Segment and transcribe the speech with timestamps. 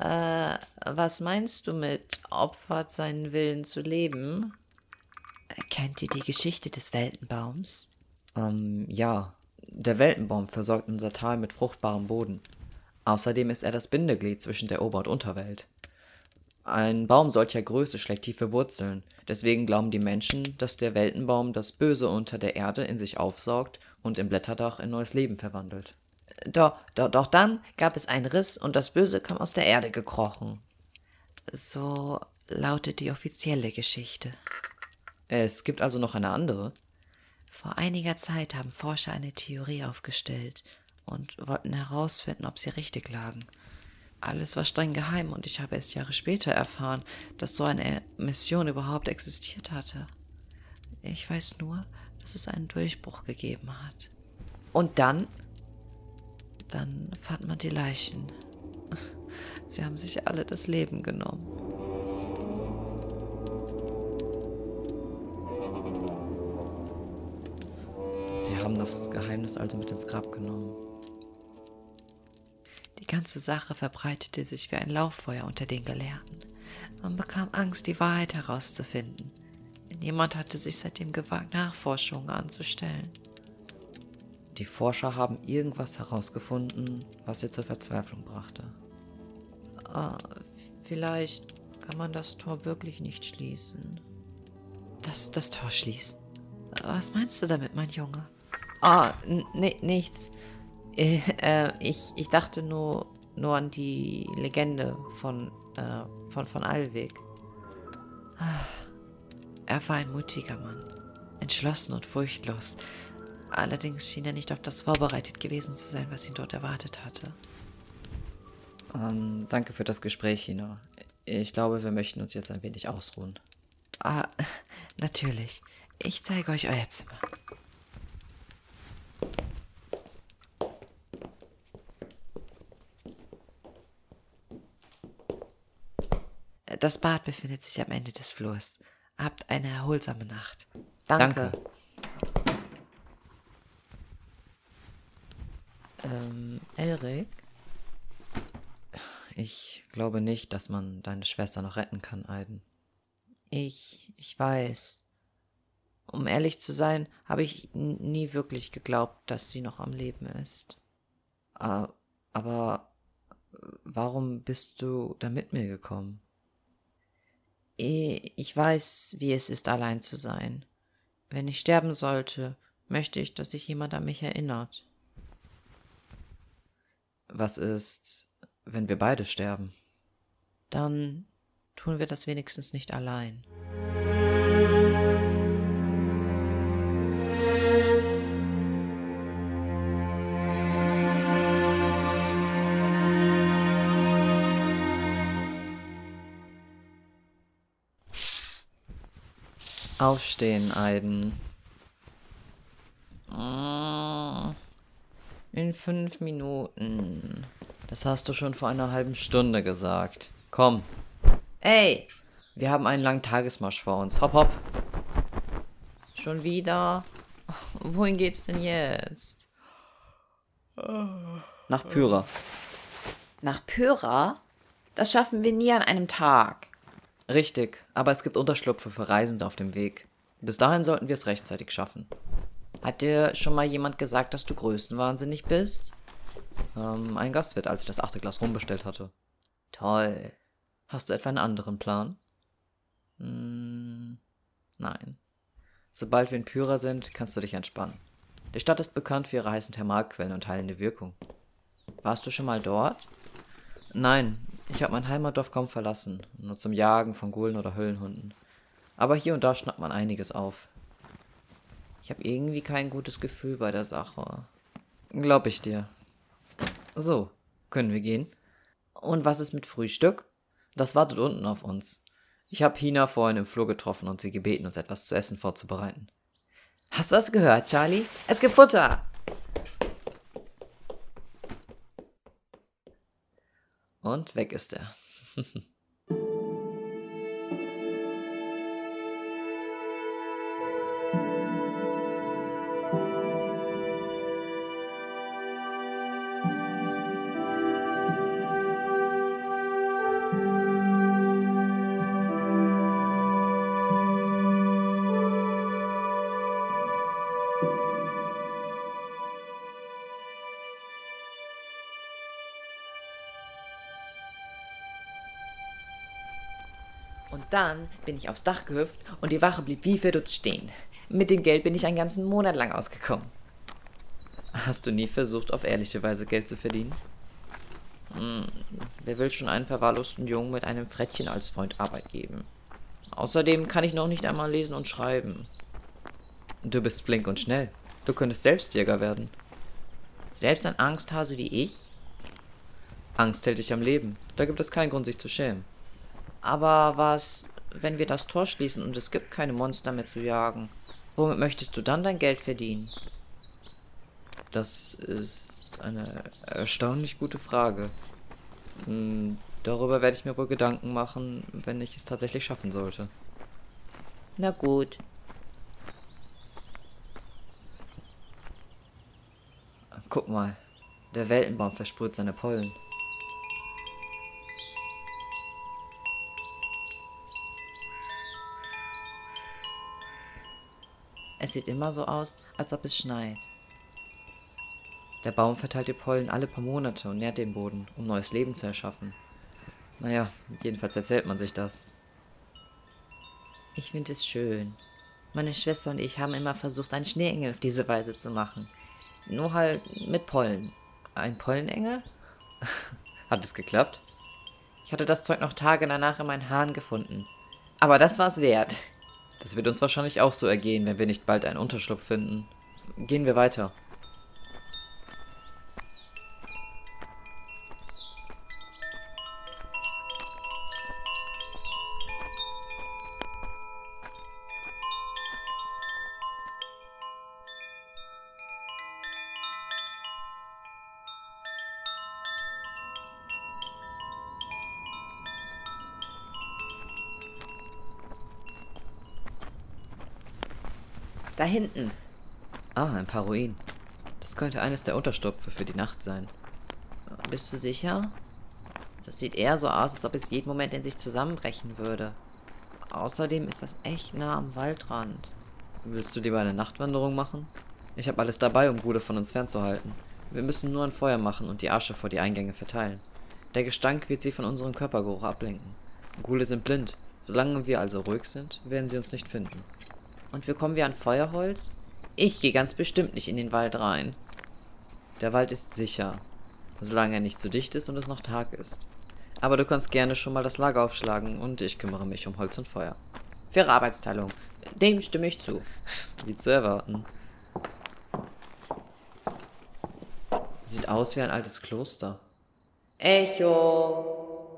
[0.00, 4.54] Was meinst du mit opfert seinen Willen zu leben?
[5.68, 7.90] Kennt ihr die Geschichte des Weltenbaums?
[8.36, 9.34] Ähm, ja.
[9.72, 12.40] Der Weltenbaum versorgt unser Tal mit fruchtbarem Boden.
[13.04, 15.66] Außerdem ist er das Bindeglied zwischen der Ober- und Unterwelt.
[16.64, 19.02] Ein Baum solcher Größe schlägt tiefe Wurzeln.
[19.28, 23.80] Deswegen glauben die Menschen, dass der Weltenbaum das Böse unter der Erde in sich aufsaugt
[24.02, 25.92] und im Blätterdach in neues Leben verwandelt.
[26.46, 29.90] Doch, doch, doch dann gab es einen Riss und das Böse kam aus der Erde
[29.90, 30.58] gekrochen.
[31.52, 34.30] So lautet die offizielle Geschichte.
[35.28, 36.72] Es gibt also noch eine andere.
[37.50, 40.64] Vor einiger Zeit haben Forscher eine Theorie aufgestellt
[41.04, 43.44] und wollten herausfinden, ob sie richtig lagen.
[44.20, 47.02] Alles war streng geheim und ich habe erst Jahre später erfahren,
[47.38, 50.06] dass so eine Mission überhaupt existiert hatte.
[51.02, 51.84] Ich weiß nur,
[52.20, 54.10] dass es einen Durchbruch gegeben hat.
[54.72, 55.26] Und dann?
[56.70, 58.26] Dann fand man die Leichen.
[59.66, 61.46] Sie haben sich alle das Leben genommen.
[68.40, 70.74] Sie haben das Geheimnis also mit ins Grab genommen.
[72.98, 76.38] Die ganze Sache verbreitete sich wie ein Lauffeuer unter den Gelehrten.
[77.02, 79.30] Man bekam Angst, die Wahrheit herauszufinden.
[80.00, 83.08] Niemand hatte sich seitdem gewagt, Nachforschungen anzustellen.
[84.60, 88.62] Die Forscher haben irgendwas herausgefunden, was sie zur Verzweiflung brachte.
[89.90, 90.18] Ah,
[90.82, 94.00] vielleicht kann man das Tor wirklich nicht schließen.
[95.00, 96.18] Das, das Tor schließen?
[96.84, 98.28] Was meinst du damit, mein Junge?
[98.82, 99.14] Ah,
[99.80, 100.30] nichts.
[100.94, 103.06] Äh, äh, ich, ich dachte nur,
[103.36, 107.14] nur an die Legende von, äh, von, von Alweg.
[109.64, 110.84] Er war ein mutiger Mann,
[111.40, 112.76] entschlossen und furchtlos.
[113.50, 117.32] Allerdings schien er nicht auf das vorbereitet gewesen zu sein, was ihn dort erwartet hatte.
[118.94, 120.80] Ähm, danke für das Gespräch, Hina.
[121.24, 123.38] Ich glaube, wir möchten uns jetzt ein wenig ausruhen.
[124.00, 124.26] Ah,
[125.00, 125.62] natürlich.
[125.98, 127.18] Ich zeige euch euer Zimmer.
[136.80, 138.78] Das Bad befindet sich am Ende des Flurs.
[139.18, 140.66] Habt eine erholsame Nacht.
[141.06, 141.50] Danke.
[141.50, 141.70] Danke.
[146.04, 147.28] Ähm, Elrik?
[149.34, 152.62] Ich glaube nicht, dass man deine Schwester noch retten kann, Aiden.
[153.50, 155.04] Ich, ich weiß.
[156.06, 160.78] Um ehrlich zu sein, habe ich nie wirklich geglaubt, dass sie noch am Leben ist.
[161.54, 162.90] Aber
[163.84, 166.20] warum bist du da mit mir gekommen?
[167.76, 170.64] Ich weiß, wie es ist, allein zu sein.
[171.30, 172.56] Wenn ich sterben sollte,
[172.88, 174.84] möchte ich, dass sich jemand an mich erinnert.
[177.32, 178.28] Was ist,
[178.64, 179.72] wenn wir beide sterben?
[180.68, 181.26] Dann
[181.76, 183.44] tun wir das wenigstens nicht allein.
[199.98, 201.49] Aufstehen, Aiden.
[205.70, 207.46] In fünf Minuten.
[207.86, 210.30] Das hast du schon vor einer halben Stunde gesagt.
[210.50, 210.82] Komm.
[211.60, 212.08] Ey!
[212.56, 214.20] Wir haben einen langen Tagesmarsch vor uns.
[214.20, 214.48] Hopp, hopp.
[216.16, 217.04] Schon wieder?
[217.74, 219.46] Wohin geht's denn jetzt?
[220.74, 222.26] Nach Pyra.
[223.40, 224.40] Nach Pyra?
[224.96, 226.66] Das schaffen wir nie an einem Tag.
[227.28, 230.08] Richtig, aber es gibt Unterschlupfe für Reisende auf dem Weg.
[230.40, 232.08] Bis dahin sollten wir es rechtzeitig schaffen.
[232.82, 235.92] Hat dir schon mal jemand gesagt, dass du größenwahnsinnig bist?
[236.76, 239.10] Ähm, ein Gastwirt, als ich das achte Glas rumbestellt hatte.
[239.72, 240.32] Toll.
[240.88, 242.16] Hast du etwa einen anderen Plan?
[243.18, 244.18] Hm,
[244.78, 245.18] nein.
[245.92, 247.96] Sobald wir in Pyra sind, kannst du dich entspannen.
[248.54, 251.14] Die Stadt ist bekannt für ihre heißen Thermalquellen und heilende Wirkung.
[252.02, 253.06] Warst du schon mal dort?
[253.92, 254.38] Nein,
[254.70, 258.32] ich habe mein Heimatdorf kaum verlassen, nur zum Jagen von Gulen oder Höllenhunden.
[258.96, 260.68] Aber hier und da schnappt man einiges auf.
[262.10, 264.44] Ich habe irgendwie kein gutes Gefühl bei der Sache.
[265.10, 265.88] Glaub ich dir.
[266.96, 267.30] So,
[267.70, 268.26] können wir gehen?
[268.94, 270.24] Und was ist mit Frühstück?
[270.74, 272.02] Das wartet unten auf uns.
[272.48, 276.08] Ich habe Hina vorhin im Flur getroffen und sie gebeten, uns etwas zu essen vorzubereiten.
[276.90, 278.06] Hast du das gehört, Charlie?
[278.26, 279.06] Es gibt Futter!
[284.02, 284.96] Und weg ist er.
[317.50, 320.70] dann bin ich aufs Dach gehüpft und die Wache blieb wie verdutzt stehen.
[321.08, 323.24] Mit dem Geld bin ich einen ganzen Monat lang ausgekommen.
[324.52, 326.94] Hast du nie versucht, auf ehrliche Weise Geld zu verdienen?
[328.14, 328.46] Hm,
[329.04, 332.44] wer will schon einen verwahrlosten Jungen mit einem Frettchen als Freund Arbeit geben?
[333.12, 335.46] Außerdem kann ich noch nicht einmal lesen und schreiben.
[336.62, 337.70] Du bist flink und schnell.
[338.04, 339.28] Du könntest selbst Jäger werden.
[340.34, 341.72] Selbst ein Angsthase wie ich?
[343.16, 344.16] Angst hält dich am Leben.
[344.36, 345.64] Da gibt es keinen Grund, sich zu schämen.
[346.40, 350.70] Aber was, wenn wir das Tor schließen und es gibt keine Monster mehr zu jagen?
[351.16, 352.88] Womit möchtest du dann dein Geld verdienen?
[354.52, 357.90] Das ist eine erstaunlich gute Frage.
[358.86, 363.08] Hm, darüber werde ich mir wohl Gedanken machen, wenn ich es tatsächlich schaffen sollte.
[364.36, 364.98] Na gut.
[370.08, 370.56] Guck mal,
[371.14, 372.72] der Weltenbaum versprüht seine Pollen.
[381.40, 383.38] Es sieht immer so aus, als ob es schneit.
[385.24, 388.54] Der Baum verteilt die Pollen alle paar Monate und nährt den Boden, um neues Leben
[388.54, 389.14] zu erschaffen.
[389.98, 390.30] Naja,
[390.62, 391.82] jedenfalls erzählt man sich das.
[393.74, 394.72] Ich finde es schön.
[395.32, 398.68] Meine Schwester und ich haben immer versucht, einen Schneeengel auf diese Weise zu machen.
[399.26, 400.72] Nur halt mit Pollen.
[401.14, 402.02] Ein Pollenengel?
[403.30, 404.00] Hat es geklappt?
[404.84, 407.24] Ich hatte das Zeug noch Tage danach in meinen Haaren gefunden.
[407.78, 408.74] Aber das war's wert.
[409.40, 412.46] Das wird uns wahrscheinlich auch so ergehen, wenn wir nicht bald einen Unterschlupf finden.
[412.96, 413.72] Gehen wir weiter.
[441.40, 441.90] Da hinten.
[442.74, 443.56] Ah, ein paar Ruinen.
[444.20, 446.28] Das könnte eines der Unterstupfe für die Nacht sein.
[447.30, 448.12] Bist du sicher?
[449.06, 452.12] Das sieht eher so aus, als ob es jeden Moment in sich zusammenbrechen würde.
[452.90, 455.30] Außerdem ist das echt nah am Waldrand.
[455.86, 457.48] Willst du lieber eine Nachtwanderung machen?
[457.96, 459.92] Ich habe alles dabei, um Gude von uns fernzuhalten.
[460.30, 463.00] Wir müssen nur ein Feuer machen und die Asche vor die Eingänge verteilen.
[463.54, 465.74] Der Gestank wird sie von unserem Körpergeruch ablenken.
[466.22, 466.98] Gule sind blind.
[467.22, 469.64] Solange wir also ruhig sind, werden sie uns nicht finden.
[470.32, 471.70] Und wie kommen wir an Feuerholz?
[472.16, 474.14] Ich gehe ganz bestimmt nicht in den Wald rein.
[475.20, 476.20] Der Wald ist sicher,
[476.80, 478.86] solange er nicht zu dicht ist und es noch Tag ist.
[479.40, 482.58] Aber du kannst gerne schon mal das Lager aufschlagen und ich kümmere mich um Holz
[482.58, 482.96] und Feuer.
[483.52, 484.30] Faire Arbeitsteilung.
[484.76, 485.62] Dem stimme ich zu.
[486.24, 487.04] Wie zu erwarten.
[490.66, 492.18] Sieht aus wie ein altes Kloster.
[492.98, 494.56] Echo.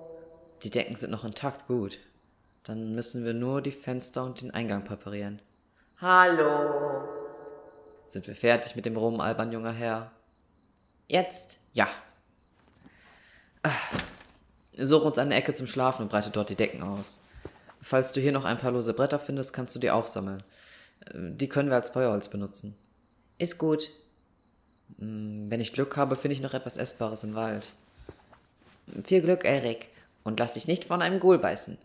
[0.62, 1.99] Die Decken sind noch intakt gut.
[2.64, 5.41] Dann müssen wir nur die Fenster und den Eingang präparieren.
[6.02, 7.04] Hallo.
[8.09, 10.11] Sind wir fertig mit dem Rumalbern, junger Herr?
[11.06, 11.87] Jetzt ja.
[14.76, 17.21] Such uns eine Ecke zum Schlafen und breite dort die Decken aus.
[17.80, 20.42] Falls du hier noch ein paar lose Bretter findest, kannst du die auch sammeln.
[21.14, 22.76] Die können wir als Feuerholz benutzen.
[23.38, 23.88] Ist gut.
[24.99, 27.68] Hm, wenn ich Glück habe, finde ich noch etwas Essbares im Wald.
[29.04, 29.88] Viel Glück, Erik.
[30.25, 31.78] Und lass dich nicht von einem Ghoul beißen.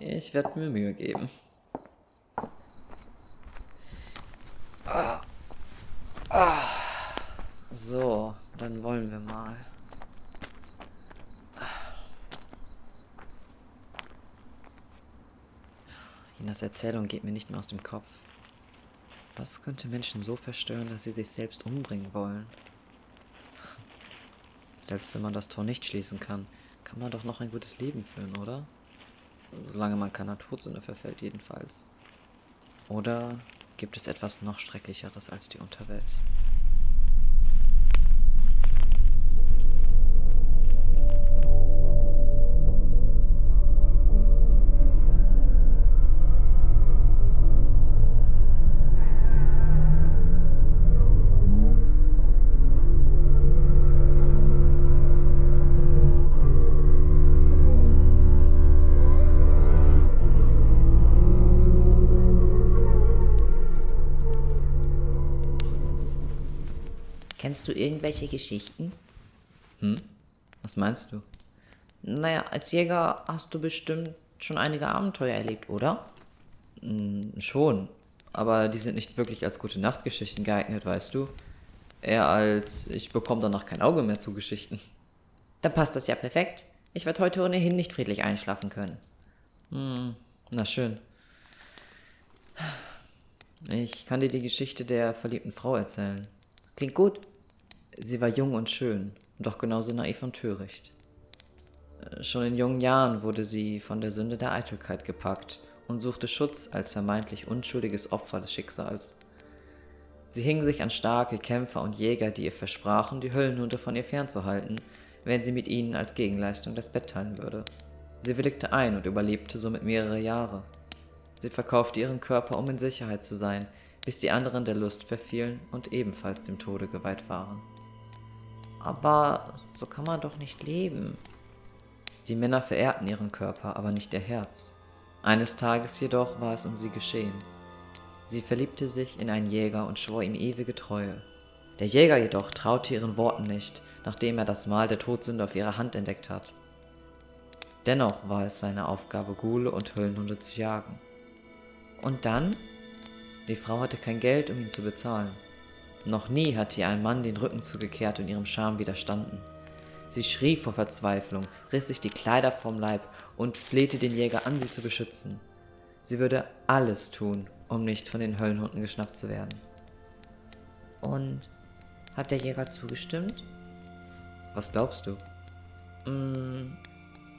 [0.00, 1.30] Ich werde mir Mühe geben.
[7.70, 9.56] So, dann wollen wir mal.
[16.38, 18.06] Jinas Erzählung geht mir nicht mehr aus dem Kopf.
[19.36, 22.46] Was könnte Menschen so verstören, dass sie sich selbst umbringen wollen?
[24.82, 26.46] Selbst wenn man das Tor nicht schließen kann,
[26.84, 28.66] kann man doch noch ein gutes Leben führen, oder?
[29.72, 31.84] Solange man keiner Todsünde verfällt, jedenfalls.
[32.88, 33.38] Oder
[33.82, 36.04] gibt es etwas noch Schrecklicheres als die Unterwelt?
[67.52, 68.92] Kennst du irgendwelche Geschichten?
[69.80, 69.96] Hm?
[70.62, 71.20] Was meinst du?
[72.00, 76.02] Naja, als Jäger hast du bestimmt schon einige Abenteuer erlebt, oder?
[76.80, 77.90] Hm, schon.
[78.32, 81.28] Aber die sind nicht wirklich als gute Nachtgeschichten geeignet, weißt du?
[82.00, 84.80] Eher als ich bekomme danach kein Auge mehr zu Geschichten.
[85.60, 86.64] Dann passt das ja perfekt.
[86.94, 88.96] Ich werde heute ohnehin nicht friedlich einschlafen können.
[89.72, 90.16] Hm,
[90.50, 90.96] na schön.
[93.70, 96.26] Ich kann dir die Geschichte der verliebten Frau erzählen.
[96.76, 97.20] Klingt gut.
[97.98, 100.92] Sie war jung und schön, doch genauso naiv und töricht.
[102.00, 106.28] Äh, schon in jungen Jahren wurde sie von der Sünde der Eitelkeit gepackt und suchte
[106.28, 109.16] Schutz als vermeintlich unschuldiges Opfer des Schicksals.
[110.30, 114.04] Sie hing sich an starke Kämpfer und Jäger, die ihr versprachen, die Höllenhunde von ihr
[114.04, 114.76] fernzuhalten,
[115.24, 117.64] wenn sie mit ihnen als Gegenleistung das Bett teilen würde.
[118.22, 120.62] Sie willigte ein und überlebte somit mehrere Jahre.
[121.38, 123.66] Sie verkaufte ihren Körper, um in Sicherheit zu sein,
[124.06, 127.60] bis die anderen der Lust verfielen und ebenfalls dem Tode geweiht waren.
[128.84, 131.16] Aber so kann man doch nicht leben.
[132.28, 134.72] Die Männer verehrten ihren Körper, aber nicht ihr Herz.
[135.22, 137.34] Eines Tages jedoch war es um sie geschehen.
[138.26, 141.20] Sie verliebte sich in einen Jäger und schwor ihm ewige Treue.
[141.78, 145.78] Der Jäger jedoch traute ihren Worten nicht, nachdem er das Mal der Todsünde auf ihrer
[145.78, 146.54] Hand entdeckt hat.
[147.86, 150.98] Dennoch war es seine Aufgabe, Gule und Höllenhunde zu jagen.
[152.02, 152.56] Und dann?
[153.48, 155.32] Die Frau hatte kein Geld, um ihn zu bezahlen.
[156.04, 159.38] Noch nie hatte ihr ein Mann den Rücken zugekehrt und ihrem Charme widerstanden.
[160.08, 163.00] Sie schrie vor Verzweiflung, riss sich die Kleider vom Leib
[163.36, 165.40] und flehte den Jäger an, sie zu beschützen.
[166.02, 169.54] Sie würde alles tun, um nicht von den Höllenhunden geschnappt zu werden.
[171.00, 171.40] Und
[172.16, 173.42] hat der Jäger zugestimmt?
[174.54, 175.16] Was glaubst du?
[176.10, 176.76] Mm,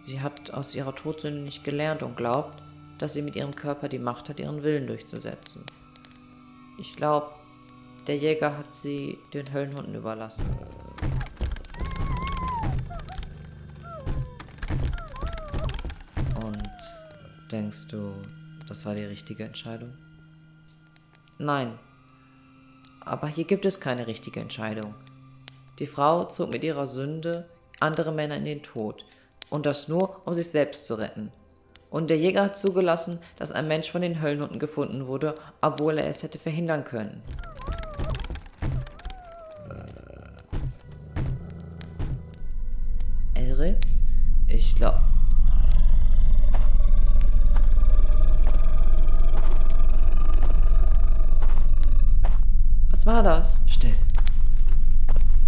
[0.01, 2.63] sie hat aus ihrer Todsünde nicht gelernt und glaubt,
[2.98, 5.63] dass sie mit ihrem Körper die Macht hat, ihren Willen durchzusetzen.
[6.79, 7.29] Ich glaube,
[8.07, 10.45] der Jäger hat sie den Höllenhunden überlassen.
[16.43, 16.69] Und
[17.51, 18.13] denkst du,
[18.67, 19.93] das war die richtige Entscheidung?
[21.38, 21.79] Nein.
[23.05, 24.95] Aber hier gibt es keine richtige Entscheidung.
[25.79, 27.48] Die Frau zog mit ihrer Sünde
[27.79, 29.05] andere Männer in den Tod.
[29.50, 31.31] Und das nur, um sich selbst zu retten.
[31.89, 36.07] Und der Jäger hat zugelassen, dass ein Mensch von den Höllenhunden gefunden wurde, obwohl er
[36.07, 37.22] es hätte verhindern können.
[53.03, 53.60] Was war das?
[53.67, 53.95] Still.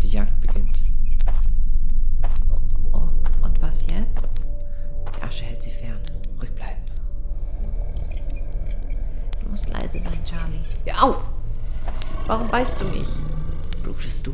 [0.04, 0.78] Die Jagd beginnt.
[2.92, 3.08] Oh,
[3.44, 4.28] und was jetzt?
[5.16, 6.02] Die Asche hält sie fern.
[6.38, 6.82] Ruhig bleiben.
[9.42, 10.60] Du musst leise sein, Charlie.
[10.84, 11.16] Ja, au!
[12.28, 13.08] Warum beißt du mich?
[13.82, 14.34] Blutest du?